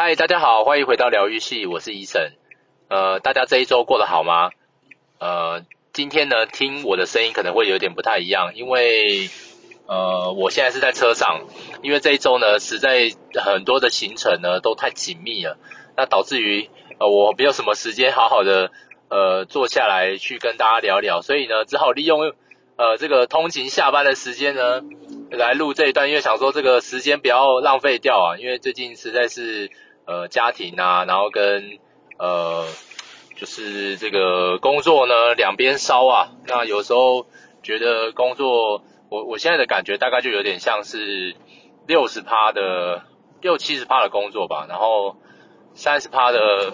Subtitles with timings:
[0.00, 2.30] 嗨，大家好，欢迎回到疗愈系，我是医生。
[2.88, 4.50] 呃，大家这一周过得好吗？
[5.18, 9.28] 呃，今天呢，听我的声音可能会有点不太一样，因为
[9.88, 11.48] 呃，我现在是在车上，
[11.82, 13.10] 因为这一周呢，实在
[13.42, 15.58] 很多的行程呢都太紧密了，
[15.96, 18.70] 那导致于呃我没有什么时间好好的
[19.08, 22.34] 呃坐下来去跟大家聊聊，所以呢，只好利用
[22.76, 24.80] 呃这个通勤下班的时间呢
[25.32, 29.72] 来录这一段，因为想说这个时间不要浪费掉啊，因为最近实在是。
[30.08, 31.78] 呃，家庭啊，然后跟
[32.18, 32.64] 呃，
[33.36, 36.30] 就是这个工作呢，两边烧啊。
[36.46, 37.26] 那有时候
[37.62, 41.36] 觉得工作，我我现在的感觉大概就有点像是
[41.86, 43.02] 六十趴的
[43.42, 45.18] 六七十趴的工作吧，然后
[45.74, 46.72] 三十趴的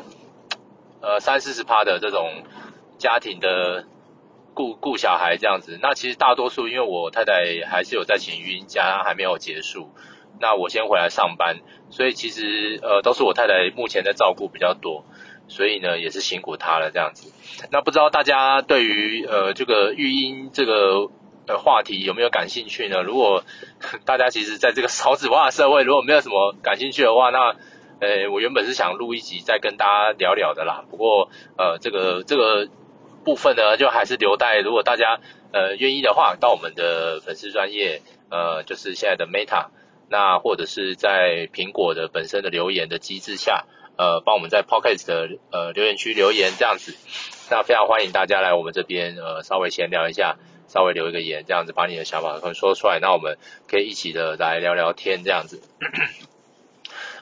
[1.00, 2.44] 呃三四十趴的这种
[2.98, 3.84] 家庭的
[4.54, 5.76] 顾顾小孩这样子。
[5.82, 9.90] 那其实大多数因为我太太还是有在请育婴假，还没有结束。
[10.40, 15.04] 那我先回来上班，所以其实呃都是我太太目前在照顾比较多，
[15.48, 17.32] 所以呢也是辛苦她了这样子。
[17.70, 21.08] 那不知道大家对于呃这个育婴这个
[21.46, 23.02] 呃话题有没有感兴趣呢？
[23.02, 23.44] 如果
[24.04, 27.54] 大家其实在这个少子化社会，如果没有什么感兴趣的话，那
[28.00, 30.84] 呃我原本是想录一集再跟大家聊聊的啦。
[30.90, 32.68] 不过呃这个这个
[33.24, 35.20] 部分呢，就还是留待如果大家
[35.52, 39.68] 呃愿意的话，到我们的粉丝专业呃就是现在的 Meta。
[40.08, 43.64] 那或者是在苹果的本身的留言的机制下，
[43.96, 46.94] 呃，帮我们在 Pocket 的呃留言区留言这样子，
[47.50, 50.36] 那非常欢迎大家来我们这边呃稍微闲聊一下，
[50.68, 55.62] 稍微留一个言这样子，把你的想法可能说出来，那我们可以一起的来聊聊天这样子。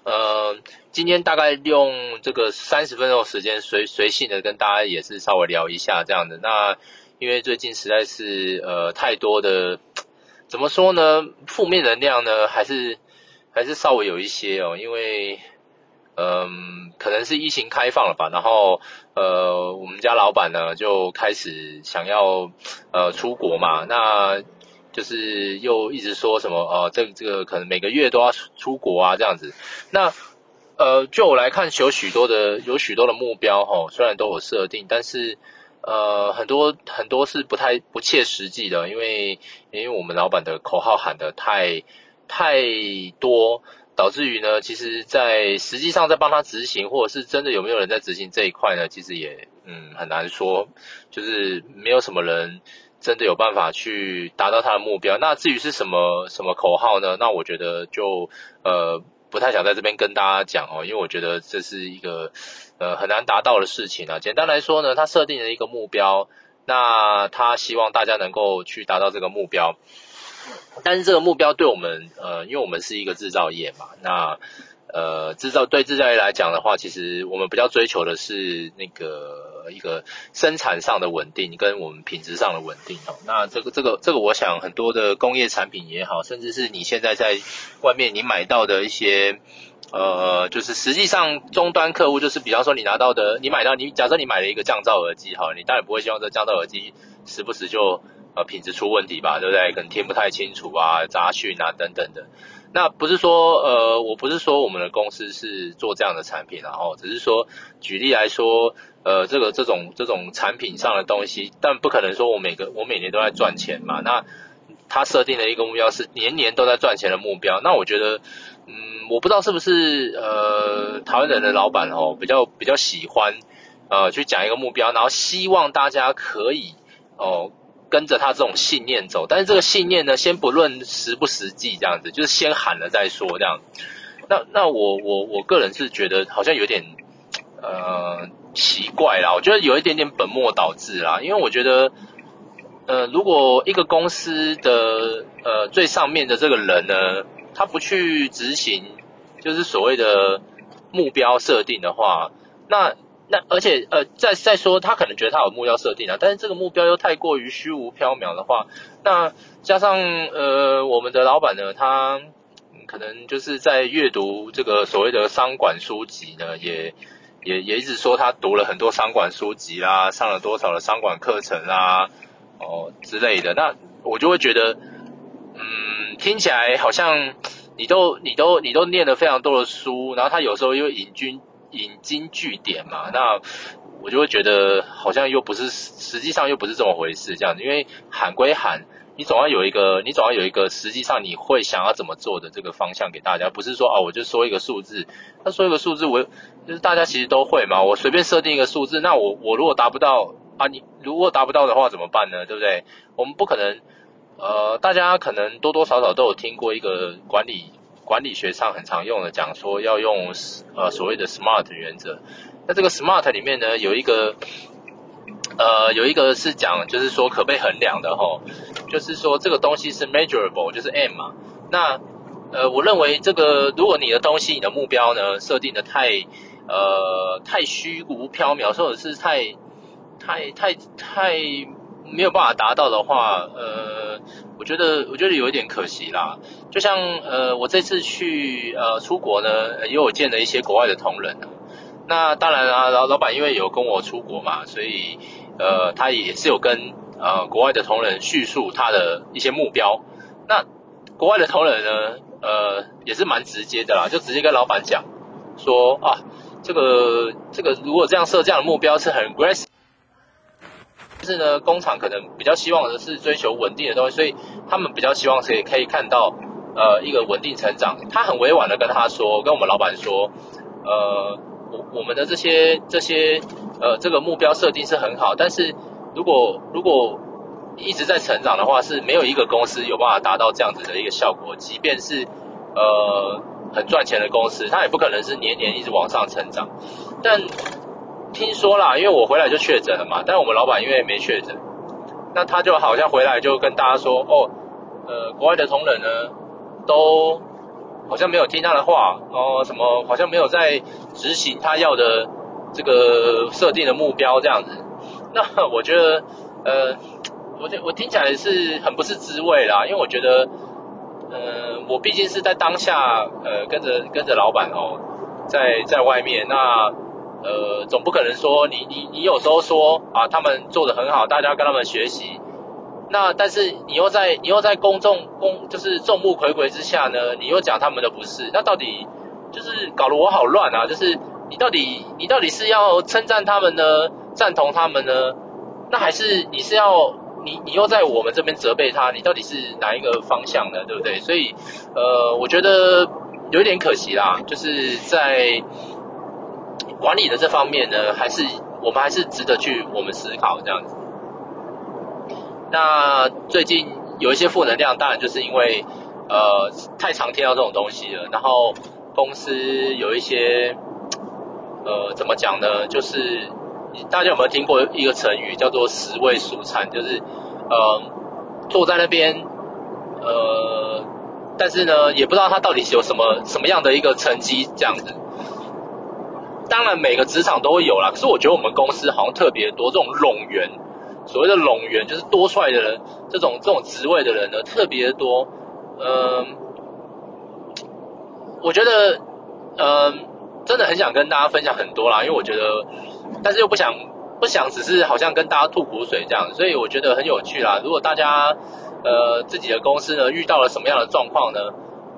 [0.04, 0.58] 呃，
[0.90, 6.38] 今天大概用这个三十分钟时间随随性的跟大家也是稍微聊一下这样的。
[6.38, 6.76] 那
[7.18, 9.78] 因为最近实在是呃太多的。
[10.52, 11.24] 怎么说呢？
[11.46, 12.98] 负面能量呢，还是
[13.52, 15.40] 还是稍微有一些哦，因为
[16.14, 18.82] 嗯，可能是疫情开放了吧，然后
[19.14, 22.52] 呃，我们家老板呢就开始想要
[22.92, 24.42] 呃出国嘛，那
[24.92, 29.54] 就是又一直说什么哦、呃，这个这个可能每个月都要出国啊这样子。
[29.90, 30.12] 那
[30.76, 35.38] 呃，就我来看，有许多的有许多的目标哈、哦，虽然都有设定，但是。
[35.82, 39.38] 呃，很多很多是不太不切实际的，因为
[39.70, 41.82] 因为我们老板的口号喊得太
[42.28, 42.62] 太
[43.18, 43.62] 多，
[43.96, 48.88] 导致于呢，其实在实际上在帮他执行，或者是真的有没有人在执行这一块呢？
[48.88, 50.68] 其实也嗯很难说，
[51.10, 52.60] 就是没有什么人
[53.00, 55.18] 真的有办法去达到他的目标。
[55.18, 57.16] 那至于是什么什么口号呢？
[57.18, 58.30] 那我觉得就
[58.62, 59.02] 呃。
[59.32, 62.30] 不太想在这边跟大家讲哦，因为我觉得这是一个
[62.78, 64.20] 呃很难达到的事情啊。
[64.20, 66.28] 简单来说呢，他设定了一个目标，
[66.66, 69.76] 那他希望大家能够去达到这个目标。
[70.84, 74.38] 但是这个目标对我们呃，因为我们是一个制造业嘛，那
[74.92, 79.50] 呃制造对制造业来讲的话，其实我们比较追求的是那个。
[79.70, 87.38] 一个生产上的稳定跟我们品质上的稳定哦，那这个这个这个，我想很多的工业产品也好，甚至是你现在在
[87.82, 89.38] 外面你买到的一些，
[89.92, 96.94] 呃，就是实际上终端客户就是，比方说你拿到的，你买到你假设你买了一个降噪耳机哈，你当然不会希望这降噪耳机
[97.26, 98.02] 时不时就
[98.34, 99.72] 呃品质出问题吧，对不对？
[99.72, 102.26] 可能听不太清楚啊，杂讯啊等等的。
[102.72, 107.46] 那不是说呃，我不是说我们的公司是做这样的产品，然后只是说
[107.80, 108.74] 举例来说。
[109.04, 114.00] 呃，这个这种这种产品上的东西，但不可能说我每个我每年都在赚钱嘛。
[114.00, 114.24] 那
[114.88, 117.60] 他设定的一个目标是年年都在赚钱的目标。
[117.64, 118.20] 那我觉得，
[118.68, 123.40] 嗯，我不知道是不是呃台湾人的老板哦，比较比较喜欢
[123.90, 126.76] 呃去讲一个目标，然后希望大家可以
[127.16, 127.50] 哦
[127.92, 129.26] 跟着他这种信念走。
[129.28, 133.60] 但是这个信念呢，先不论实不实际，这样子就是先喊了再说这样。
[134.28, 136.82] 那那我我我个人是觉得好像有点
[137.62, 138.30] 呃。
[138.54, 141.90] 奇怪啦，我觉得有一点点本末倒置啦，因为我觉得，
[142.86, 147.24] 呃，如果一个公司的呃最上面的这个人呢，
[147.54, 148.84] 他不去执行，
[149.40, 150.42] 就是所谓的
[150.90, 152.30] 目标设定的话，
[152.68, 152.94] 那
[153.32, 158.66] 那而且呃再再说他可能觉得他有目标设定啊，但是这个目标又太过于虚无缥缈的话，
[159.02, 159.32] 那
[159.62, 162.20] 加上呃我们的老板呢，他
[162.86, 166.94] 可能就是在阅读这个所谓的商管书籍呢，也。
[167.44, 172.06] 也也一直说他读了很多商管书籍啦，上了多少的商管课程啊，
[172.60, 173.74] 哦之类的，那
[174.04, 174.74] 我就会觉得，
[175.54, 177.34] 嗯，听起来好像
[177.76, 181.40] 你都你都你都念了非常多的书，然后他有时候又引经
[181.72, 183.40] 引经据典嘛，那
[184.02, 188.86] 我就会觉得好像又不是实际上又不是这么回事这样子，因为喊归喊，
[189.16, 195.06] 你总要有一个，你总要有一个实际上你会想要怎么做的这个方向给大家，不是说啊，我就说一个数字，
[195.44, 196.22] 那说一个数字，我
[196.66, 202.44] 就是大家其实都会嘛，我随便设定一个数字，那我我如果达不到啊，你如果达不到的话怎么办呢？
[202.46, 202.84] 对不对？
[203.16, 203.80] 我们不可能，
[204.38, 207.72] 呃，大家可能多多少少都有听过一个管理
[208.04, 210.32] 管理学上很常用的讲说要用
[210.76, 212.20] 呃所谓的 SMART 原则，
[212.66, 214.36] 那这个 SMART 里面呢有一个。
[215.58, 218.40] 呃，有一个是讲，就是说可被衡量的齁，
[218.88, 221.34] 就是说这个东西是 measurable，就是 M 嘛。
[221.70, 222.00] 那
[222.52, 226.24] 呃，我认为这个，如果你的东西，你的目标呢设定的太
[226.68, 229.54] 呃太虚无缥缈，或者是太
[230.18, 231.34] 太太太
[232.12, 234.20] 没有办法达到的话，呃，
[234.58, 236.38] 我觉得我觉得有一点可惜啦。
[236.70, 241.36] 就像呃，我这次去呃出国呢，也有见了一些国外的同仁。
[242.06, 245.18] 那当然啦，老老板因为有跟我出国嘛，所以。
[245.58, 250.00] 呃，他也是有跟呃国外的同仁叙述他的一些目标。
[250.48, 250.64] 那
[251.18, 251.90] 国外的同仁呢，
[252.40, 255.04] 呃，也是蛮直接的啦，就直接跟老板讲
[255.58, 256.24] 说啊，
[256.62, 259.66] 这个这个如果这样设这样的目标是很 aggressive，
[261.22, 264.34] 但是呢，工厂可能比较希望的是追求稳定的东西，所以
[264.68, 266.34] 他们比较希望可以可以看到
[266.74, 267.96] 呃一个稳定成长。
[268.10, 270.32] 他很委婉的跟他说，跟我们老板说，
[270.84, 271.38] 呃，
[271.70, 273.40] 我我们的这些这些。
[273.80, 275.74] 呃，这个目标设定是很好，但是
[276.14, 277.18] 如果如果
[277.76, 281.56] 一直在成长的话，是没有一个公司有办法达到这样子的一个效果。
[281.56, 282.28] 即便是
[282.76, 283.42] 呃
[283.74, 286.68] 很赚钱的公司，它也不可能是年年一直往上成长。
[287.24, 287.40] 但
[288.32, 291.56] 听说啦，因为我回来就确诊了嘛，但我们老板因为没确诊，
[292.34, 294.50] 那他就好像回来就跟大家说，哦，
[295.06, 296.06] 呃，国外的同仁呢，
[296.86, 297.40] 都
[298.08, 300.80] 好像没有听他的话，哦，什么好像没有在
[301.14, 302.28] 执行他要的。
[302.74, 304.70] 这个设定的目标这样子，
[305.34, 306.24] 那我觉得，
[306.64, 306.96] 呃，
[307.60, 310.48] 我我听起来是很不是滋味啦，因为我觉得，
[311.30, 314.98] 呃，我毕竟是在当下，呃，跟着跟着老板哦，
[315.48, 316.90] 在在外面，那
[317.42, 322.40] 呃，总不可能说你你你有时候说啊，他们做得很好，大家跟他们学习，
[323.10, 329.06] 那但是你又在你又在公众公就是众目睽睽之下呢，你又讲他们的不是，那到底
[329.50, 331.18] 就是搞得我好乱啊，就是。
[331.50, 335.34] 你到底你到底是要称赞他们呢，赞同他们呢？
[335.90, 337.12] 那还是你是要
[337.44, 339.10] 你你又在我们这边责备他？
[339.10, 340.86] 你到底是哪一个方向呢？
[340.86, 341.18] 对不对？
[341.18, 341.54] 所以
[341.94, 343.06] 呃，我觉得
[343.50, 345.62] 有一点可惜啦，就是在
[347.02, 348.42] 管理的这方面呢，还是
[348.80, 350.96] 我们还是值得去我们思考这样子。
[352.70, 353.88] 那最近
[354.18, 355.84] 有一些负能量，当然就是因为
[356.30, 358.72] 呃太常听到这种东西了，然后
[359.14, 359.52] 公司
[359.94, 360.76] 有一些。
[361.84, 362.86] 呃，怎么讲呢？
[362.86, 363.48] 就是
[364.08, 366.88] 大家有没有听过一个成语叫做“十味素餐”？
[366.94, 367.20] 就是
[367.68, 368.02] 呃，
[368.68, 369.44] 坐在那边，
[370.20, 371.04] 呃，
[371.58, 375.12] 但是呢，也不知道他到底有什么什么样的一个成绩这样子。
[376.72, 378.12] 当然，每个职场都会有啦。
[378.12, 380.70] 可是我觉得我们公司好像特别多这种冗员，
[381.26, 385.46] 所谓的冗员就是多出来的人，这种这种职位的人呢，特别多。
[386.00, 386.56] 嗯、
[388.62, 389.20] 我觉得，
[389.76, 390.26] 嗯、
[390.64, 392.86] 真的很想跟大家分享很多啦，因为我觉得，
[393.42, 393.92] 但是又不想
[394.40, 397.82] 不想只是好像跟大家吐苦水这样，所以我觉得很有趣啦。
[397.84, 398.56] 如果大家
[399.04, 401.60] 呃自己的公司呢遇到了什么样的状况呢，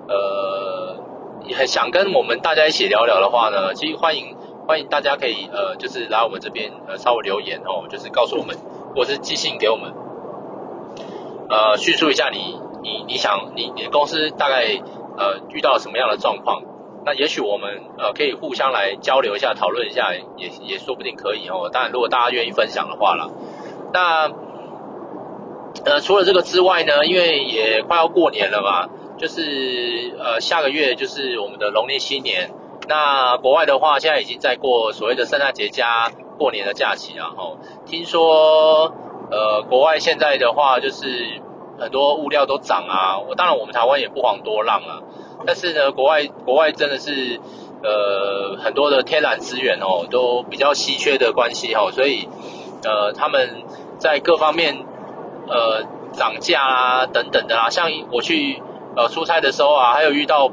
[0.09, 0.97] 呃
[1.45, 4.37] 也很想跟我们大家一起聊聊的话呢，其实欢迎
[4.67, 8.57] 欢迎大家可以呃就是来我们这边呃稍微留言哦，就是告诉我们
[8.95, 9.93] 或是寄信给我们，
[11.51, 14.81] 呃叙述一下你你你想你你的公司大概
[15.19, 16.63] 呃遇到什么样的状况。
[17.05, 21.69] 那也许我们呃可以互相来交流一下，讨论一下，也也说不定可以哦。
[21.71, 23.29] 当然，如果大家愿意分享的话啦。
[23.93, 24.31] 那
[25.85, 32.51] 呃除了这个之外呢，因为也快要过年了嘛，就是呃下个月就是我们的农历新年。
[32.89, 37.53] 那国外的话，现在已经在过所谓的圣诞节加过年的假期了哈。
[37.87, 38.93] 听说
[39.31, 41.41] 呃国外现在的话，就是
[41.79, 43.19] 很多物料都涨啊。
[43.19, 45.01] 我当然我们台湾也不遑多让啊。
[45.47, 47.41] 但是呢，国外国外真的是
[47.83, 52.29] 呃很多的天然资源哦都比较稀缺的关系哦，所以
[52.85, 53.63] 呃他们
[53.99, 54.85] 在各方面
[55.49, 58.63] 呃涨价啊等等的啦，像我去
[58.97, 60.51] 呃出差的时候啊，还有遇到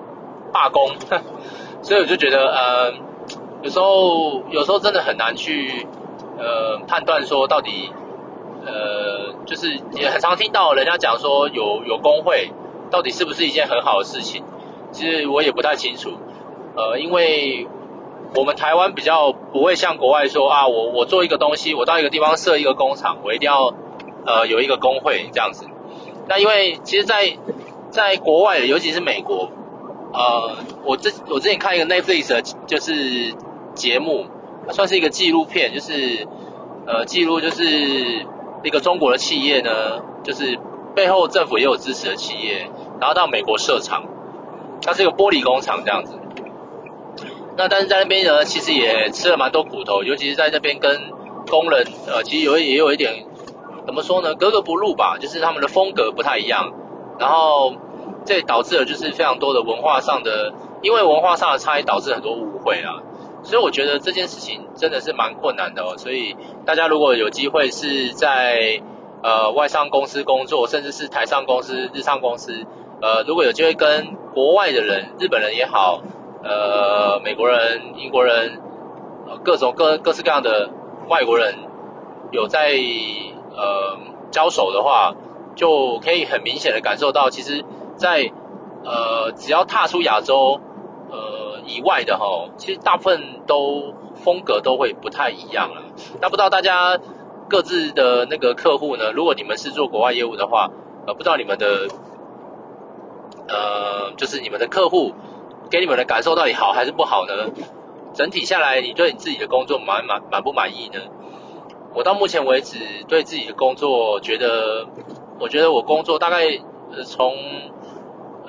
[0.52, 0.90] 罢工，
[1.82, 2.94] 所以我就觉得呃
[3.64, 5.88] 有时候有时候真的很难去
[6.38, 7.92] 呃判断说到底
[8.66, 12.52] 呃就是也很常听到人家讲说有有工会
[12.90, 14.44] 到底是不是一件很好的事情。
[14.92, 16.18] 其实我也不太清楚，
[16.76, 17.66] 呃，因为
[18.36, 23.74] 我们台湾比较不会像国外说啊，我我做一个东西，我到一个地方设一个工厂，我一定要
[24.26, 25.66] 呃有一个工会这样子。
[26.28, 27.36] 那因为其实在，在
[27.90, 29.50] 在国外，尤其是美国，
[30.14, 33.34] 呃，我之我之前看一个 Netflix 的就是
[33.74, 34.26] 节目，
[34.70, 36.28] 算是一个纪录片，就是
[36.86, 37.64] 呃记录就是
[38.64, 40.60] 一个中国的企业呢，就是
[40.96, 44.04] 背后政府也有支持的企业，然后到美国设厂，
[44.82, 46.18] 它是一个玻璃工厂这样子。
[47.58, 51.12] 那但是在那边呢，其实也吃了蛮多苦头，尤其是在那边跟
[51.50, 53.26] 工人，呃，其实有也有一点，
[53.86, 56.72] 怎么说呢，格格不入吧，就是他们的风格不太一样，
[57.20, 57.74] 然后
[58.26, 63.02] 这导致了就是非常多的文化上的，因为文化上的差异导致很多误会啊，
[63.44, 68.82] 所以我觉得这件事情真的是蛮困难的哦，所以大家如果有机会是在
[69.24, 72.66] 呃外商公司工作，甚至是台商公司、日商公司，
[73.02, 76.02] 呃，如果有机会跟国外的人，日本人也好。
[76.44, 78.60] 呃，美国人、英国人，
[79.28, 80.72] 呃，各种各各式各样的
[81.08, 81.54] 外国人
[82.32, 82.72] 有在
[83.56, 84.00] 呃
[84.32, 85.14] 交手的话，
[85.56, 87.64] 就可以很明显的感受到，其实
[88.02, 88.34] 在，
[88.84, 90.60] 呃只要踏出亚洲
[91.10, 95.84] 呃以外的哈，其实大部分都风格都会不太一样了。
[96.20, 97.00] 那不知道大家
[97.48, 99.12] 各自的那个客户呢？
[99.14, 100.70] 如果你们是做国外业务的话，
[101.06, 101.88] 呃，不知道你们的
[103.48, 105.14] 呃就是你们的客户。
[105.72, 107.34] 给你们的感受到底好还是不好呢？
[108.14, 111.00] 整体下来，你对你自己的工作满满满不满意呢？
[111.96, 112.78] 我到目前为止
[113.08, 114.86] 对自己的工作觉得，
[115.40, 116.60] 我觉得我工作大概
[116.92, 117.34] 呃从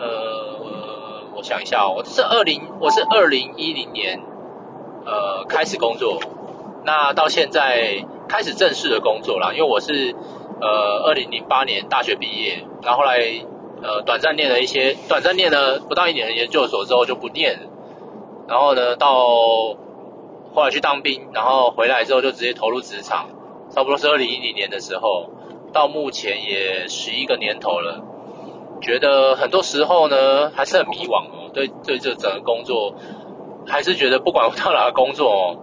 [0.02, 4.20] 呃我想一下哦，我是二零我是二零一零年
[5.06, 6.18] 呃开始工作，
[6.84, 10.14] 那到现在开始正式的工作啦，因为我是
[10.60, 13.46] 呃二零零八年大学毕业，然后后来。
[13.84, 17.66] 呃，短暂念了一些，短暂念了不到一年的研究所之后就不念了，
[18.46, 19.26] 然后呢，到
[20.54, 23.30] 后来去当兵，然后回来之后就直接投入职场，
[23.70, 25.30] 差不多是二零一零年的时候，
[25.72, 28.04] 到目前也十一个年头了，
[28.82, 32.94] 觉得很多时候呢还是很迷惘哦，对对，这整个工作
[33.66, 35.58] 还是觉得不管我到哪个工作哦，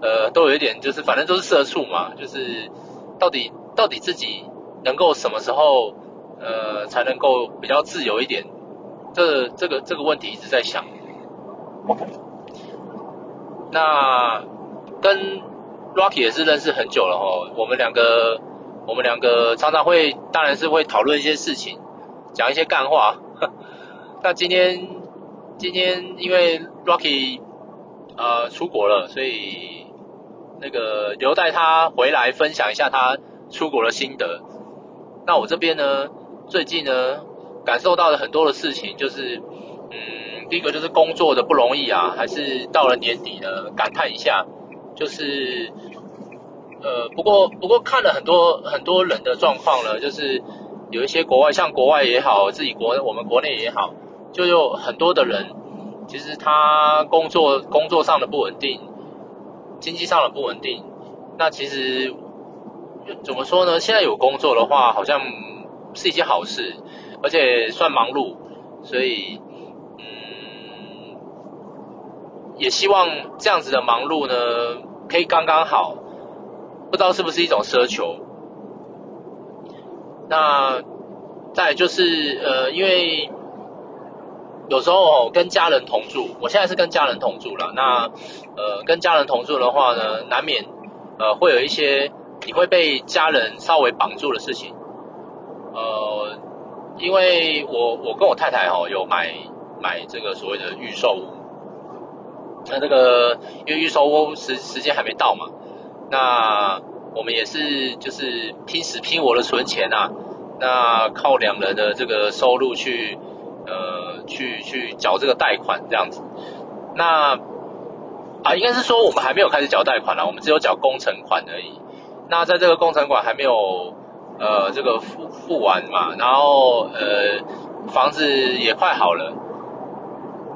[0.00, 2.70] 呃，都有一点就是反正都是社畜嘛，就是
[3.18, 4.44] 到底到底自己
[4.84, 5.94] 能够什么时候。
[6.44, 8.46] 呃，才能够比较自由一点，
[9.14, 10.84] 这这个这个问题一直在想。
[13.70, 14.42] 那
[15.00, 15.40] 跟
[15.94, 18.40] Rocky 也是认识很久了哦，我们两个
[18.88, 21.78] 我们两个常常会，当然是会讨论一些事情，
[22.34, 23.16] 讲一些干话。
[24.22, 24.88] 那今天
[25.58, 27.40] 今天因为 Rocky
[28.16, 29.86] 呃出国了，所以
[30.60, 33.18] 那个留待他回来分享一下他
[33.50, 34.42] 出国的心得。
[35.26, 36.08] 那我这边呢？
[36.48, 37.20] 最近呢，
[37.64, 39.40] 感受到了很多的事情，就是，
[39.90, 44.44] 嗯，第一个就是工作的不容易啊，还是到了年底呢，感叹一下，
[44.96, 45.72] 就是，
[46.82, 50.42] 呃，不过不过看了很多很多人的状况呢，就是
[50.92, 53.92] 有一些国外，像国外也好，自己国我们国内也好，
[54.32, 55.50] 就有很多的人，
[56.06, 58.80] 其实他工作工作上的不稳定，
[59.80, 60.84] 经济上的不稳定，
[61.36, 62.14] 那其实
[63.24, 63.80] 怎么说呢？
[63.80, 65.20] 现在有工作的话，好像。
[65.94, 66.74] 是一件好事，
[67.22, 68.36] 而且算忙碌，
[68.82, 69.38] 所以，
[69.98, 71.18] 嗯，
[72.56, 75.94] 也希望这样子的忙碌呢，可以刚刚好，
[76.90, 78.16] 不知道是不是一种奢求。
[80.28, 80.82] 那
[81.52, 83.30] 再就是，呃，因为
[84.68, 87.72] 有时候跟家人同住，我现在是跟家人同住了。
[87.74, 88.10] 那，
[88.56, 90.64] 呃，跟家人同住的话呢，难免，
[91.18, 92.10] 呃，会有一些
[92.46, 94.74] 你会被家人稍微绑住的事情。
[95.74, 96.38] 呃，
[96.98, 99.34] 因为我我跟我太太哈有买
[99.80, 101.28] 买这个所谓的预售屋，
[102.70, 105.46] 那这个因为预售屋时时间还没到嘛，
[106.10, 106.80] 那
[107.14, 110.10] 我们也是就是拼死拼活的存钱、啊，
[110.60, 113.18] 那靠两人的这个收入去
[113.66, 116.22] 呃去去缴这个贷款这样子，
[116.94, 117.38] 那
[118.42, 121.80] 啊应该是说我们还没有开始缴贷款啦，我们只有缴工程款而已，
[122.28, 123.94] 那在这个工程款还没有。
[124.38, 127.44] 呃，这个付付完嘛，然后呃，
[127.92, 129.34] 房子也快好了，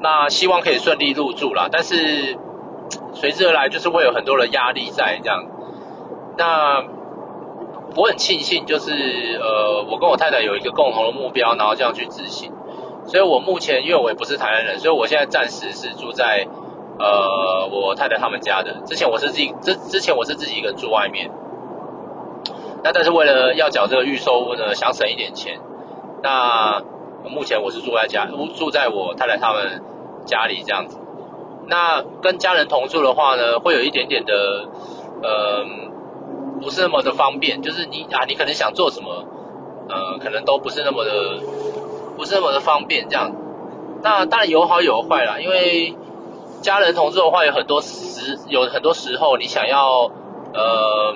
[0.01, 1.69] 那希望可以顺利入住啦。
[1.71, 2.37] 但是
[3.13, 5.45] 随之而来就是会有很多的压力在这样。
[6.37, 6.83] 那
[7.95, 8.91] 我很庆幸，就是
[9.41, 12.51] 呃，我跟我太太有一个共同的目标，然后这样去执行。
[13.05, 16.45] 所以我目前因为我也不是台湾人，所以我现在暂时是住在
[16.99, 18.81] 呃我太太他们家的。
[18.85, 21.31] 之前我是自己，之之前我是自己一个人住外面。
[22.83, 25.59] 那但是为了要缴这个预售屋呢，想省一点钱，
[26.21, 26.83] 那
[27.29, 29.81] 目前我是住在家，住在我太太他们
[30.25, 30.99] 家里这样子。
[31.65, 34.69] 那跟家人同住的话呢，会有一点点的，
[35.23, 35.65] 呃，
[36.61, 37.61] 不是那么的方便。
[37.61, 39.25] 就是你啊，你可能想做什么，
[39.89, 41.39] 呃，可能都不是那么的，
[42.15, 43.31] 不是那么的方便这样。
[44.03, 45.95] 那当然有好有坏啦，因为
[46.61, 50.11] 家人同住的话，有很多时有很多时候，你想要
[50.53, 51.15] 呃，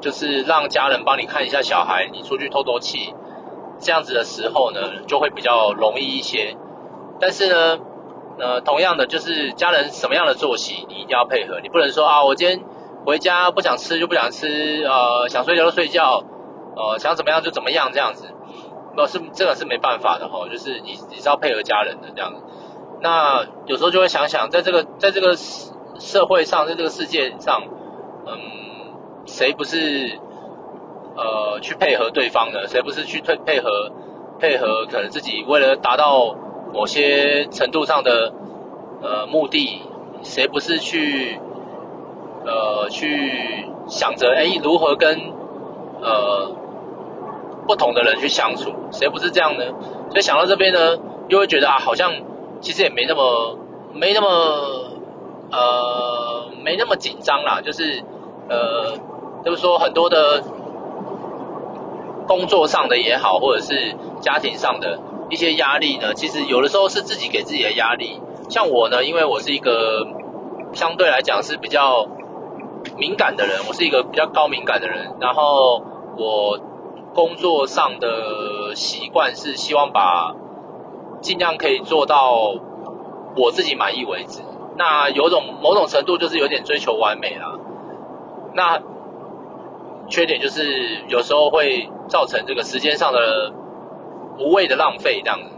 [0.00, 3.14] 就是让家人帮你看一下小孩，你出去透透气，
[3.80, 6.56] 这样子的时候呢，就会比较容易一些。
[7.20, 7.78] 但是呢，
[8.38, 12.60] 呃，同样的就是家人什么样的作息，你一定要配合，你不能说啊，我今天
[13.04, 16.24] 回家不想吃就不想吃，呃，想睡觉就睡觉。
[16.74, 18.28] 呃，想怎么样就怎么样这样子，
[18.96, 22.40] 那是这个是没办法的哈，就是你你是要配合家人的这样子。
[23.02, 27.64] 那有时候就会想想，在这个在这个社会上，在这个世界上，
[28.26, 28.38] 嗯，
[29.26, 30.18] 谁不是
[31.14, 32.66] 呃去配合对方的？
[32.68, 33.92] 谁不是去配配合
[34.38, 36.34] 配合可能自己为了达到
[36.72, 38.32] 某些程度上的
[39.02, 39.82] 呃目的，
[40.22, 41.38] 谁不是去
[42.44, 45.18] 呃去想着哎如何跟
[46.00, 46.56] 呃。
[47.64, 49.64] 不同的人去相处，谁不是这样呢？
[50.10, 52.12] 所以想到这边呢，又会觉得啊，好像
[52.60, 53.56] 其实也没那么
[53.94, 54.28] 没那么
[55.52, 57.60] 呃没那么紧张啦。
[57.62, 58.02] 就是
[58.48, 58.98] 呃，
[59.44, 60.42] 就是说很多的
[62.26, 64.98] 工作上的也好，或者是家庭上的
[65.30, 68.20] 一些压力呢，其实有的时候是自己给自己的压力。
[68.48, 70.04] 像我呢，因为我是一个
[70.72, 72.08] 相对来讲是比较
[72.96, 75.82] 敏感的人，我是一个比较高敏感的人，然后
[76.16, 76.58] 我。
[77.14, 80.34] 工作上的习惯是希望把
[81.20, 82.54] 尽量可以做到
[83.36, 84.40] 我自己满意为止。
[84.78, 87.58] 那有种某种程度就是有点追求完美啦。
[88.54, 88.80] 那
[90.08, 93.52] 缺点就是有时候会造成这个时间上的
[94.38, 95.50] 无谓的浪费这样子。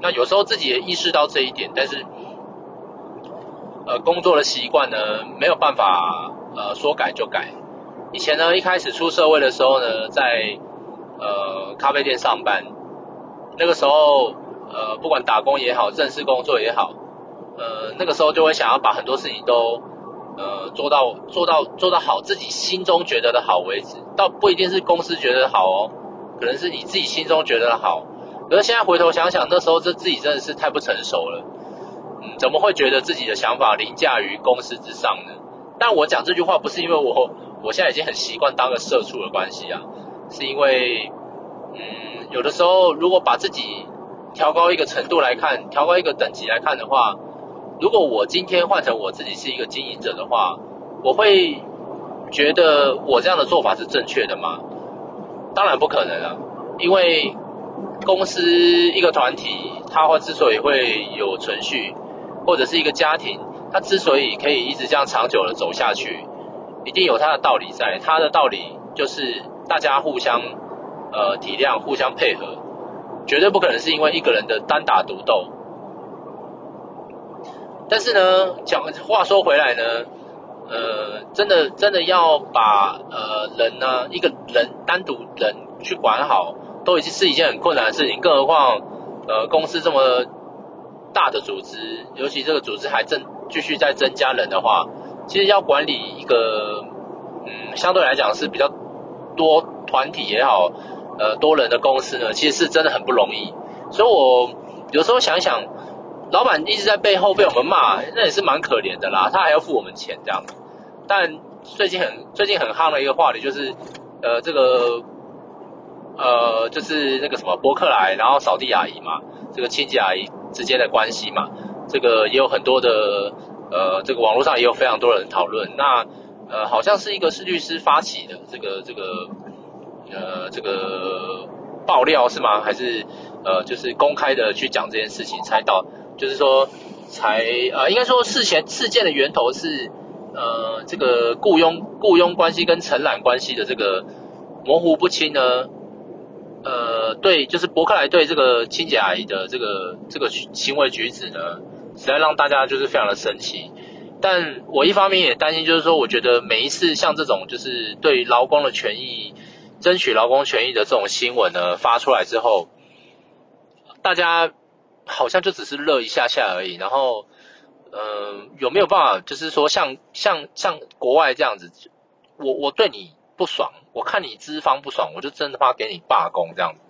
[0.00, 2.06] 那有时候自己也意识到这一点，但是
[3.88, 4.96] 呃工作的习惯呢
[5.40, 7.48] 没有办法呃说改就改。
[8.12, 10.58] 以前呢一开始出社会的时候呢在
[11.18, 12.64] 呃，咖啡店上班，
[13.56, 14.34] 那个时候，
[14.72, 16.94] 呃，不管打工也好，正式工作也好，
[17.56, 19.80] 呃，那个时候就会想要把很多事情都，
[20.36, 25.90] 呃，做到做到做到好，自己心中觉得的好为止，倒不一定是公司觉得好哦，
[26.40, 28.04] 可能是你自己心中觉得好。
[28.50, 31.44] 可是现在回头想想，那时候这自己真的是太不成熟了，
[32.20, 35.34] 嗯，怎么会觉得自己的想法凌驾于公司之上呢？
[35.84, 39.82] 但我讲这句话不是因为我我现在已经很习惯当个社畜的关系啊。
[40.30, 41.10] 是因为，
[41.74, 43.84] 嗯，有的时候如果把自己
[44.32, 47.16] 调高一个程度来看，调高一个等级来看的话，
[47.80, 50.56] 如果我今天换成我自己是一个经营者的话，
[51.02, 51.60] 我会
[52.30, 54.60] 觉得我这样的做法是正确的吗？
[55.52, 56.36] 当然不可能啊，
[56.78, 57.36] 因为
[58.06, 59.48] 公司一个团体，
[59.90, 61.92] 它会之所以会有存续，
[62.46, 63.40] 或者是一个家庭，
[63.72, 66.26] 他之所以可以一直这样长久的走下去，
[66.84, 69.42] 一定有他的道理在，他的道理就是。
[69.68, 70.42] 大家互相
[71.12, 72.58] 呃体谅，互相配合，
[73.26, 75.46] 绝对不可能是因为一个人的单打独斗。
[77.88, 79.82] 但是呢，讲话说回来呢，
[80.68, 86.54] 呃，真的真的要把呃人呢一个人单独人去管好，
[86.84, 88.20] 都已经是一件很困难的事情。
[88.20, 88.80] 更何况
[89.28, 90.26] 呃公司这么
[91.14, 94.86] 大的组织，尤其这个组织还正继续再增加人的话，
[95.28, 96.84] 其实要管理一个
[97.46, 98.72] 嗯相对来讲是比较。
[99.34, 100.70] 多团体也好，
[101.18, 103.54] 呃，多人的公司呢，其实是真的很不容易。
[103.90, 104.50] 所以我
[104.90, 105.64] 有时候想一想，
[106.30, 109.30] 老板一直在背后被我们骂，那也是蛮可怜的啦。
[109.32, 110.44] 他还要付我们钱这样。
[111.08, 113.72] 但最近很最近很夯的一个话题就是，
[114.20, 115.02] 呃，这个
[116.18, 119.22] 呃， 就是那个什么伯克莱，然后扫地阿姨嘛，
[119.54, 121.48] 这个清洁阿姨之间的关系嘛，
[121.92, 123.32] 这个也有很多的
[123.70, 125.76] 呃，这个网络上也有非常多人讨论。
[125.76, 126.06] 那
[126.48, 129.28] 呃，好像是一个是律师发起的这个这个
[130.10, 131.46] 呃这个
[131.86, 132.60] 爆料是吗？
[132.62, 133.04] 还是
[133.44, 135.84] 呃就是公开的去讲这件事情才导，
[136.16, 136.68] 就是说
[137.08, 139.90] 才呃应该说事前事件的源头是
[140.34, 144.04] 呃这个雇佣雇佣关系跟承揽关系的这个
[144.64, 145.68] 模糊不清呢？
[146.64, 151.58] 呃，对，就是博克莱对这个清洁阿姨的这个这个行为举止呢，
[151.96, 153.70] 实在让大家就是非常的生气。
[154.20, 159.34] 但我一方面也担心，就是说，我觉得每一次像这种就是对劳工的权益、
[159.80, 162.68] 争取劳工权益的这种新闻呢发出来之后，
[164.00, 164.52] 大家
[165.06, 166.76] 好像就只是乐一下下而已。
[166.76, 167.26] 然后，
[167.90, 171.72] 嗯、呃，有没有办法，就是说像像像国外这样子，
[172.38, 176.80] 我我对你不爽，我看你资方不爽，我就真的怕给你罢工这样子。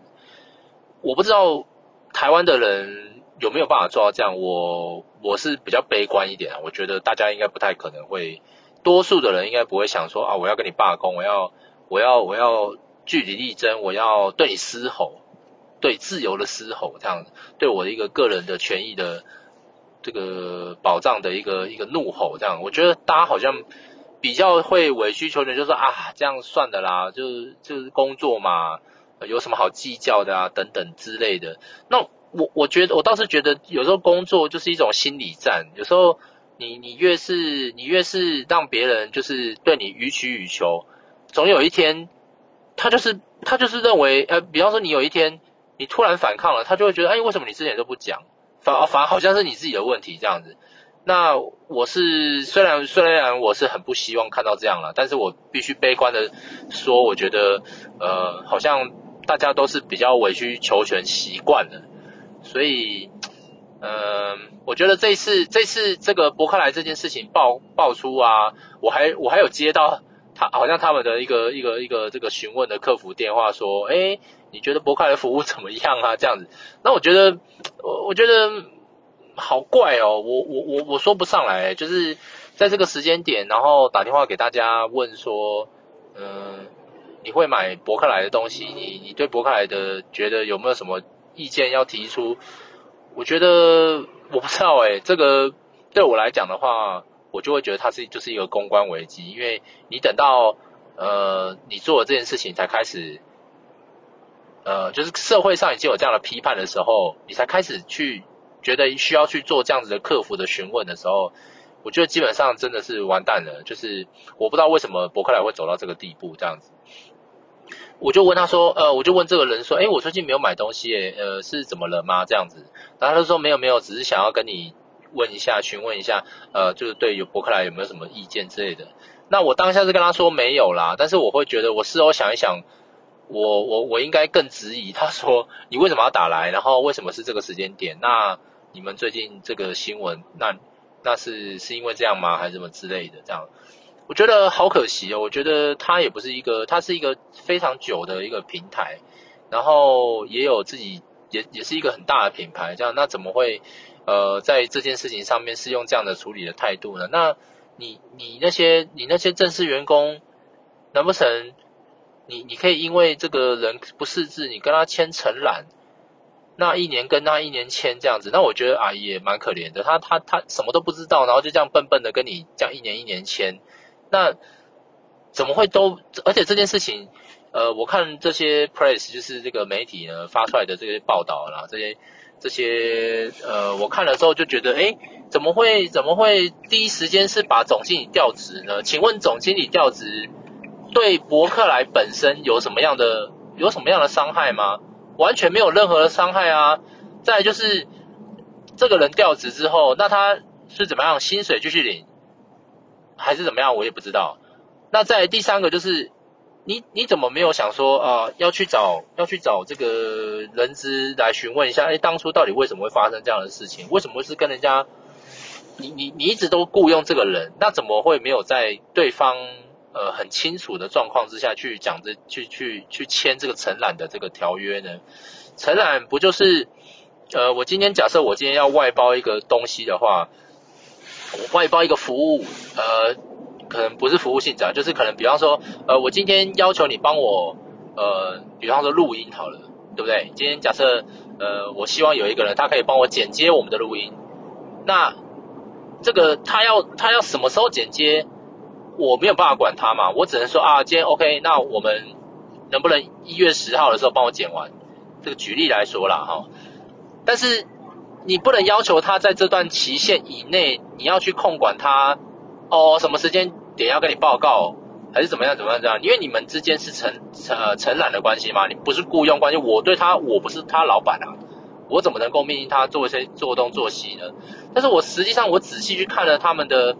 [1.00, 1.64] 我不知道
[2.12, 3.21] 台湾的人。
[3.42, 4.38] 有没有办法做到这样？
[4.40, 8.40] 我我是比较悲观一点，我觉得大家应该不太可能会，
[8.84, 11.52] 多数的人应该不会想说啊，我要跟你罢工，我要
[11.88, 15.22] 我要我要据理力争，我要对你嘶吼，
[15.80, 17.26] 对自由的嘶吼，这样
[17.58, 19.24] 对我的一个个人的权益的
[20.02, 23.64] 这个保障的一个一个怒吼，这样，我觉得大家好像
[24.20, 28.78] 比较会委曲求全，就说啊，这样算的啦，就是就是工作嘛，
[29.26, 31.58] 有什么好计较的啊，等等之类的。
[31.90, 36.18] 那我我觉得我倒是觉得，有时候工作就是一种心理战，有时候
[36.58, 40.86] 你你越是你越是让别人就是对你予取予求，
[41.28, 42.08] 总有一天。
[42.74, 45.40] 他就是他就是认为，呃，比方说你有一天
[45.76, 48.22] 你突然反抗了，他就会觉得，哎，为什么你之前都不讲？
[48.60, 50.56] 反反而好像是你自己的问题这样子。
[51.04, 51.36] 那
[51.68, 56.30] 我是虽然虽然我是很不希望看到这样了，但是我必须悲观的
[56.70, 57.62] 说，我觉得，
[58.00, 58.90] 呃，好像
[59.26, 61.82] 大家都是比较委曲求全习惯了，
[62.42, 63.10] 所以，
[63.80, 70.02] 嗯、呃，我觉得这次这次这个博客来这件事情爆爆出啊，我还我还有接到。
[70.34, 74.18] 他好像他们的一个一个一个这个询问的客服电话说，哎，
[74.50, 76.16] 你觉得博客来服务怎么样啊？
[76.16, 76.48] 这样子，
[76.82, 77.36] 那我觉得，
[77.82, 78.64] 我我觉得
[79.36, 82.16] 好怪哦，我我我我说不上来，就是
[82.56, 85.68] 在这个时间点，然后打电话给大家问说，
[86.16, 86.66] 嗯，
[87.22, 88.64] 你会买博客来的东西？
[88.64, 91.02] 你你对博客来的觉得有没有什么
[91.34, 92.36] 意见要提出？
[93.14, 95.52] 我觉得我不知道哎，这个
[95.92, 97.04] 对我来讲的话。
[97.34, 100.54] 我就会觉得它是就是一个公关危机，因为你等到
[100.96, 103.22] 呃你做了这件事情才开始，
[104.64, 108.22] 呃就是社会上已经有这样的批判的时候，你才开始去
[108.60, 111.32] 觉得需要去做这样子的客服的询问的时候，
[111.82, 113.62] 我觉得基本上真的是完蛋了。
[113.64, 116.70] 就是我不知道为什么博客来会走到这个地步这样子，
[118.02, 122.24] 我就问他说，呃我就问这个人说，诶我最近没有买东西，诶呃是怎么了吗？
[122.26, 122.66] 这样子，
[122.98, 124.74] 然后他说没有没有，只是想要跟你。
[125.14, 128.88] 问一下，询问一下，呃，就是对有博客来有没有什么意见之类的。
[129.28, 132.62] 那我当下是跟他说没有啦，但是我会觉得，我事后想一想，
[133.28, 134.92] 我我我应该更质疑。
[134.92, 136.50] 他说你为什么要打来？
[136.50, 137.98] 然后为什么是这个时间点？
[138.00, 138.38] 那
[138.72, 140.56] 你们最近这个新闻，那
[141.04, 142.38] 那是是因为这样吗？
[142.38, 143.18] 还是什么之类的？
[143.22, 143.50] 这样，
[144.08, 145.20] 我觉得好可惜哦。
[145.20, 148.98] 我觉得他也不是一个，他是一个非常久的一个平台，
[149.50, 152.74] 然后也有自己，也也是一个很大的品牌。
[152.76, 153.62] 这样，那怎么会？
[154.04, 157.08] 呃，在这件事情上面是用这样的处理的态度呢？
[157.12, 157.36] 那
[157.76, 160.20] 你你那些你那些正式员工，
[160.92, 161.52] 难不成
[162.26, 165.66] 你你可以因为这个人不识字，你跟他签承揽，
[166.56, 168.30] 那一年跟他一年签这样子？
[168.32, 173.60] 那我觉得阿姨也蛮可怜的，他他他什么都不知道，然后就这样笨笨的跟你这样一年一年签，
[174.12, 174.34] 那
[175.32, 175.98] 怎么会都？
[176.24, 177.08] 而且这件事情，
[177.50, 181.96] 呃，我看这些 press 就是这个媒体呢发出来的这些报道啦，这些。
[182.40, 184.98] 这些呃，我看了之后就觉得，诶，
[185.30, 188.82] 怎么会怎么会第一时间是把总经理调职呢？
[188.82, 190.28] 请问总经理调职
[190.92, 194.80] 对伯克莱本身有什么样的有什么样的伤害吗？
[195.16, 196.80] 完全没有任何的伤害啊！
[197.22, 197.86] 再就是
[198.76, 201.20] 这个人调职之后，那他是怎么样？
[201.20, 202.06] 薪水继续领，
[203.22, 203.76] 还是怎么样？
[203.76, 204.36] 我也不知道。
[204.90, 206.10] 那在第三个就是。
[206.64, 213.88] 你你怎么没有想说啊、要去找要去找这个人资来询问一下，哎，当初到底为什么会发生这样的事情？
[213.90, 214.86] 为什么会是跟人家，
[215.76, 219.34] 你你你一直都雇佣这个人，那怎么会没有在对方
[219.92, 225.00] 呃很清楚的状况之下去讲这去去去签这个承揽的这个条约呢？
[225.56, 226.68] 承揽不就是
[227.32, 230.28] 呃，我今天假设我今天要外包一个东西的话，
[231.32, 232.44] 我外包一个服务
[232.76, 233.16] 呃。
[233.68, 237.56] 可能不是服务性质啊，就是可能比方说，呃，我今天要求你帮我，
[237.96, 239.60] 呃，比方说录音好了，
[239.96, 240.30] 对不对？
[240.34, 241.06] 今天假设，
[241.38, 244.12] 呃，我希望有一个人他可以帮我剪接我们的录音，
[244.84, 245.14] 那
[246.02, 248.26] 这个他要他要什么时候剪接，
[248.98, 252.08] 我没有办法管他嘛，我只能说啊，今天 OK，那我们
[252.70, 254.70] 能不能一月十号的时候帮我剪完？
[255.22, 256.44] 这个举例来说啦，哈，
[257.24, 257.66] 但是
[258.24, 262.18] 你不能要求他在这段期限以内，你要去控管他，
[262.70, 263.52] 哦，什么时间？
[263.74, 264.76] 点要跟你报告，
[265.14, 266.02] 还是怎么样怎么样这样？
[266.02, 267.10] 因为你们之间是承
[267.48, 269.58] 呃承揽的关系嘛，你不是雇佣关系。
[269.58, 271.40] 我对他，我不是他老板啊，
[271.88, 274.34] 我怎么能够命令他做一些做东做西呢？
[274.74, 276.96] 但是我实际上我仔细去看了他们的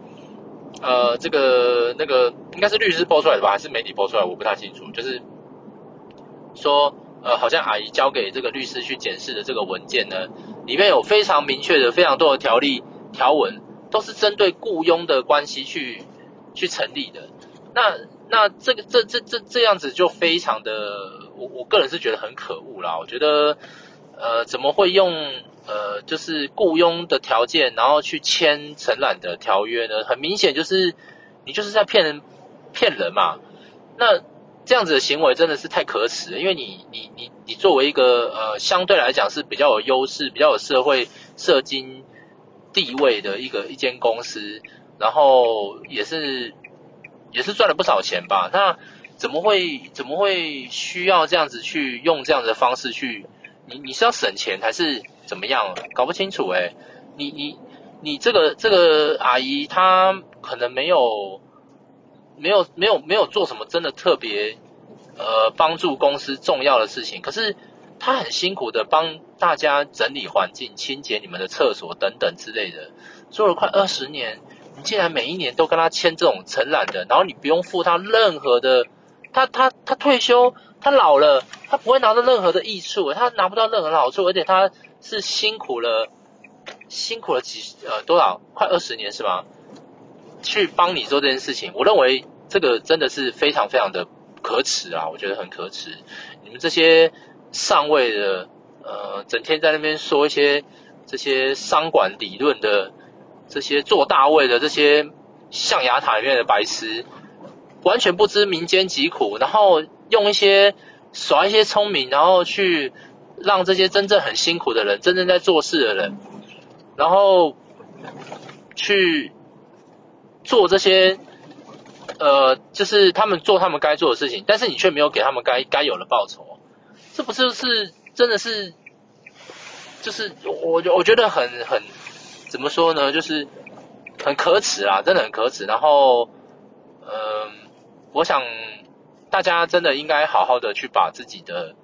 [0.81, 4.23] 呃这个那个应该是律师播出来的吧，还是媒体播出来？
[4.23, 4.89] 我不太清楚。
[4.91, 5.21] 就是
[6.55, 10.27] 说呃好像阿姨交给这个律师去检视的这个文件呢，
[10.65, 16.03] 里面有非常明确的非常多的条例条文，都是针对雇佣的关系去。
[16.55, 17.29] 去成立的，
[17.73, 17.97] 那
[18.29, 20.71] 那这个这这这这样子就非常的，
[21.35, 22.99] 我我个人是觉得很可恶啦。
[22.99, 23.57] 我觉得，
[24.15, 25.11] 呃，怎么会用
[25.65, 30.03] 呃就是雇佣的条件，然后去签承揽的条约呢？
[30.03, 30.93] 很明显就是
[31.43, 32.21] 你就是在骗人
[32.71, 33.39] 骗人嘛。
[33.97, 34.19] 那
[34.65, 42.05] 这样子的行为真的是太可耻了，因为你你你你作为一个呃相对来讲是比较有优势、比较有社会社经
[42.71, 44.61] 地位的一个一间公司，
[44.97, 46.53] 然后也是
[47.31, 48.49] 也是赚了不少钱吧？
[48.53, 48.77] 那
[49.17, 53.25] 怎么会怎么会需要这样子去用这样子的方式去？
[53.67, 55.75] 你你是要省钱还是怎么样？
[55.93, 56.75] 搞不清楚诶、
[57.17, 57.57] 你你
[58.01, 61.41] 你这个这个阿姨她可能没有。
[62.37, 64.57] 没有没有没有做什么真的特别
[65.17, 67.55] 呃帮助公司重要的事情，可是
[67.99, 72.91] 他很辛苦的帮大家整理环境、清洁你们的厕所等等之类的，
[73.29, 74.41] 做了快二十年，
[74.75, 78.85] 你竟然每一年都跟他签这种承揽的，然后你不用付他任何的，
[79.31, 86.09] 他他他退休，他老了，他不会拿到任何的益处，他拿不到任何好处，而且他是辛苦了
[86.89, 88.41] 辛苦了几呃多少？
[88.53, 89.45] 快二十年是吗？
[90.43, 94.05] 去帮你做这件事情，我认为这个真的是非常非常的
[94.43, 95.09] 可耻啊！
[95.09, 95.89] 我觉得很可耻。
[96.43, 97.11] 你们这些
[97.51, 98.49] 上位的，
[98.83, 100.63] 呃，整天在那边说一些
[101.07, 102.91] 这些商管理论的，
[103.47, 105.09] 这些做大位的这些
[105.49, 107.05] 象牙塔里面的白痴，
[107.83, 110.75] 完全不知民间疾苦，然后用一些
[111.13, 112.91] 耍一些聪明，然后去
[113.37, 116.17] 让这些真正很辛苦的人，真正在做事的人，
[116.97, 117.55] 然后
[118.75, 119.31] 去。
[120.43, 121.17] 做这些，
[122.19, 126.59] 呃，就是他们做他们该做的事情，但是你却没有给他们该该有的报酬，
[127.13, 128.73] 这不就是真的是，
[130.01, 131.81] 就是我我觉得很很
[132.49, 133.47] 怎么说呢，就是
[134.23, 135.65] 很可耻啊，真的很可耻。
[135.65, 136.29] 然后，
[137.01, 137.69] 嗯、
[138.13, 138.41] 我想
[139.29, 141.75] 大家真的应该好好的去把自己的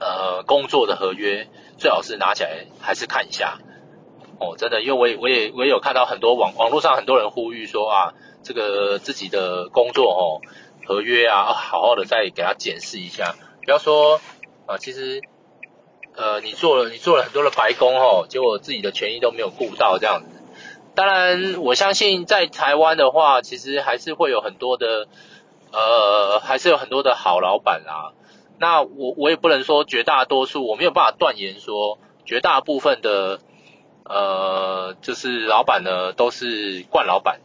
[0.00, 1.48] 呃工作的合约
[1.78, 3.58] 最好是拿起来还是看一下。
[4.40, 10.38] 哦，真的，因为我也我也我也有看到很多网网络上很多人呼吁说啊，这个自己的工作哦，
[10.86, 14.20] 合约啊，好好的再给他检视一下，不要说
[14.66, 15.20] 啊，其实
[16.14, 20.40] 呃，你做了你做了很多的白工哦，结果自己的权益都没有顾到这样子。
[20.94, 25.08] 当然，我相信在台湾的话，其实还是会有很多的
[25.72, 28.12] 呃，还是有很多的好老板啦。
[28.60, 33.40] 那我我也不能说绝大多数，我没有办法断言说绝大部分的。
[34.08, 37.40] 呃，就是老板呢都是惯老板，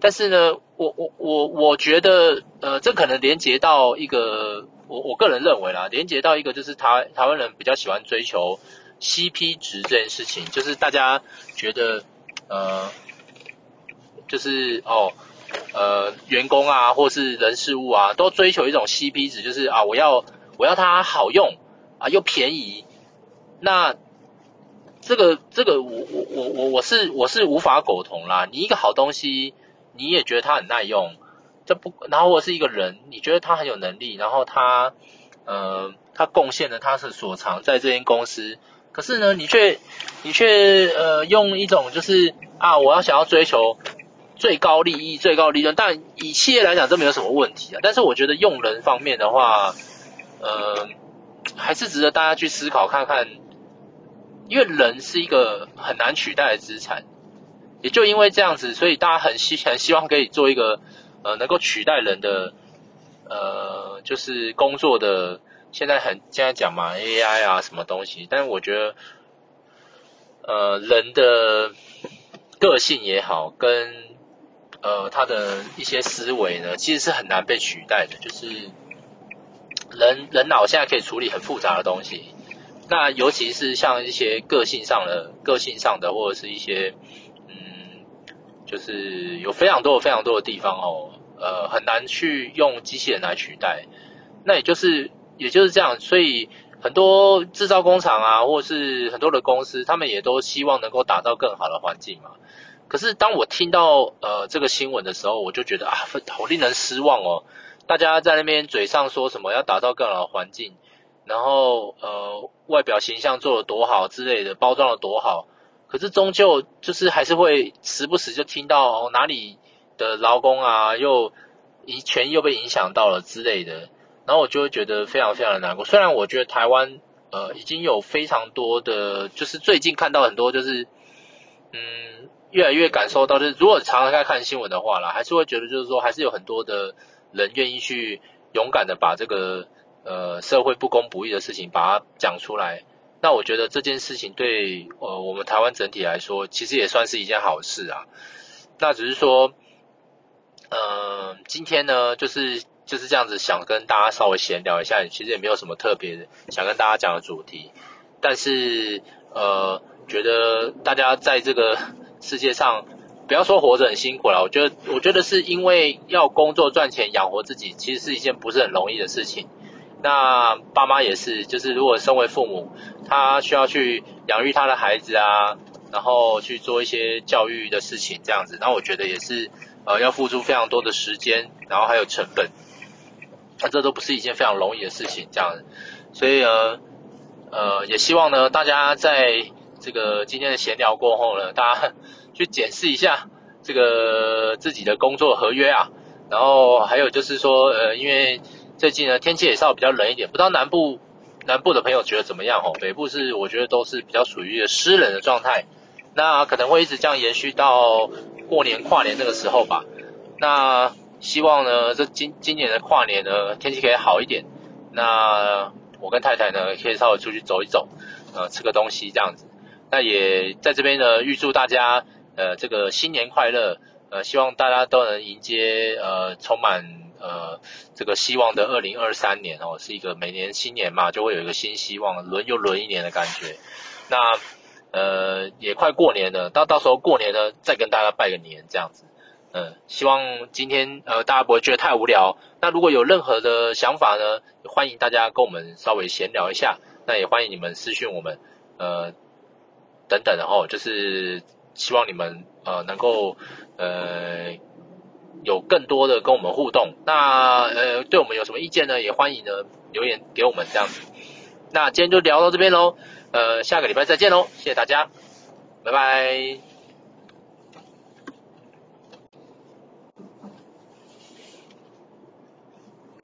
[0.00, 8.58] 但是呢，我我我我觉得，呃，这可能连接到一个，我我个人认为啦，连接到一个就是台台湾人比较喜欢追求
[9.00, 11.22] CP 值这件事情，就是大家
[11.54, 12.02] 觉得，
[12.48, 12.88] 呃，
[14.26, 15.12] 就是哦，
[15.72, 20.24] 呃，员工啊，或是人事物啊，都追求一种 CP 值，就是啊，我要
[20.58, 21.56] 我要它好用
[22.00, 22.84] 啊，又便宜，
[23.60, 23.94] 那。
[25.10, 28.46] 这个这个我我我我我是我是无法苟同啦。
[28.48, 29.54] 你一个好东西，
[29.92, 31.16] 你也觉得它很耐用，
[31.66, 34.92] 这不，然后我是一个人，你觉得他很有能力，然后他
[35.46, 38.56] 呃他贡献了他是所长在这间公司，
[38.92, 39.80] 可是呢，你却
[40.22, 43.78] 你却呃用一种就是啊，我要想要追求
[44.36, 47.80] 最高利益、最高利润，但以企业来讲这没有什么问题啊。
[47.82, 49.74] 但是我觉得用人方面的话，
[50.40, 50.88] 呃
[51.56, 53.26] 还是值得大家去思考看看。
[54.50, 57.04] 因为人是一个很难取代的资产，
[57.82, 60.80] 也就因为这样子，所以大家很希很希望可以做一个
[61.22, 62.52] 呃能够取代人的
[63.28, 68.96] 呃就是工作的，现在很现在讲嘛 AI 啊什么东西，但是我觉得
[70.42, 71.70] 呃人的
[72.58, 73.94] 个性也好，跟
[74.82, 78.48] 呃他的一些思维呢，其实是很难被取代的，就是
[79.92, 82.34] 人人脑现在可以处理很复杂的东西。
[82.90, 86.92] 那尤其是像一些个性上的、个性上的，或者是一些，
[87.46, 88.04] 嗯，
[88.66, 93.86] 就是有非常多、非常多的地方哦，呃，很难去用机器人来取代。
[94.44, 96.48] 那也就是，也就是这样，所以
[96.82, 102.30] 很多制造工厂啊，或者是很多的公司，他们也都希望能够打造更好的环境嘛。
[102.88, 105.94] 可是当我听到呃这个新闻的时候，我就觉得啊，
[106.28, 107.44] 好令人失望哦。
[107.86, 110.74] 大家在那边嘴上说什么要打造更好的环境。
[111.30, 115.46] 然后呃，外表形象做得多好之类的，包装得多好，
[115.86, 119.56] 可是终究就是还是会时不时就听到哦哪里
[119.96, 121.32] 的劳工啊又
[121.86, 123.90] 影权益又被影响到了之类的，
[124.26, 125.84] 然后我就会觉得非常非常的难过。
[125.84, 126.98] 虽然我觉得台湾
[127.30, 130.88] 呃已经有非常多的，就是最近看到很多就是
[131.72, 136.96] 嗯越来越感受到，就是如果常常在看新闻的话啦，还是会觉得就是说还是有很多的
[137.30, 138.20] 人愿意去
[138.52, 139.68] 勇敢的把这个。
[140.04, 142.84] 呃，社会不公不义的事情，把它讲出来，
[143.20, 148.06] 那我觉得这件事情对呃我们台湾整体来说，其实也算是一件好事啊。
[148.78, 149.52] 那只是说，
[150.70, 157.72] 呃，今天呢，就是就是这样子想跟大家稍微闲聊一下，其实也没有什么特别想跟大家讲的主题，
[158.22, 159.02] 但是
[159.34, 161.76] 呃，觉得大家在这个
[162.22, 162.86] 世界上，
[163.28, 169.46] 不要说活着很辛苦了，我觉得我觉得是因为要工作赚钱养活自己，其实是一件不是很容易的事情。
[170.02, 172.72] 那爸妈也是，就是如果身为父母，
[173.06, 175.58] 他需要去养育他的孩子啊，
[175.92, 179.50] 然后去做一些教育的事情这样子，那我觉得也是
[179.84, 182.50] 呃要付出非常多的时间，然后还有成本，
[183.60, 185.66] 那这都不是一件非常容易的事情这样子，
[186.14, 186.80] 所以呃
[187.50, 191.92] 呃也希望呢大家在这个今天的闲聊过后呢，大家
[192.32, 193.28] 去检视一下
[193.62, 195.90] 这个自己的工作合约啊，
[196.30, 198.40] 然后还有就是说呃因为。
[198.80, 201.00] 最近呢，天气也稍微比较冷一点，不知道南部
[201.44, 202.72] 南部的朋友觉得怎么样哦？
[202.80, 205.66] 北部是我觉得都是比较属于湿冷的状态，
[206.14, 208.08] 那可能会一直这样延续到
[208.48, 209.84] 过年跨年那个时候吧。
[210.38, 214.46] 那希望呢，这今今年的跨年呢，天气可以好一点。
[214.92, 217.86] 那我跟太太呢，可以稍微出去走一走，
[218.34, 219.44] 呃，吃个东西这样子。
[219.90, 223.76] 那也在这边呢，预祝大家呃这个新年快乐，
[224.08, 227.09] 呃，希望大家都能迎接呃充满。
[227.20, 227.60] 呃，
[227.94, 233.56] 这个希望的二零二三年哦，是一个每年新年嘛，就会有一个新希望，轮又轮一年的感觉。
[234.08, 234.38] 那
[234.92, 239.04] 呃，也快过年了，到到时候过年呢，再跟大家拜个年这样子。
[239.52, 242.38] 嗯、希望今天呃大家不会觉得太无聊。
[242.60, 246.78] 那如果有任何的想法呢，欢迎大家跟我们稍微闲聊一下。
[247.06, 248.38] 那也欢迎你们私讯我们，
[248.78, 249.12] 呃，
[250.08, 251.42] 等等，然后就是
[251.74, 253.36] 希望你们呃能够
[253.76, 254.56] 呃。
[255.44, 259.00] 有更多的跟我们互动，那呃，对我们有什么意见呢？
[259.00, 259.52] 也欢迎呢
[259.92, 261.00] 留言给我们这样子。
[261.72, 262.96] 那今天就聊到这边喽，
[263.32, 265.08] 呃，下个礼拜再见喽，谢谢大家，
[265.84, 266.69] 拜拜。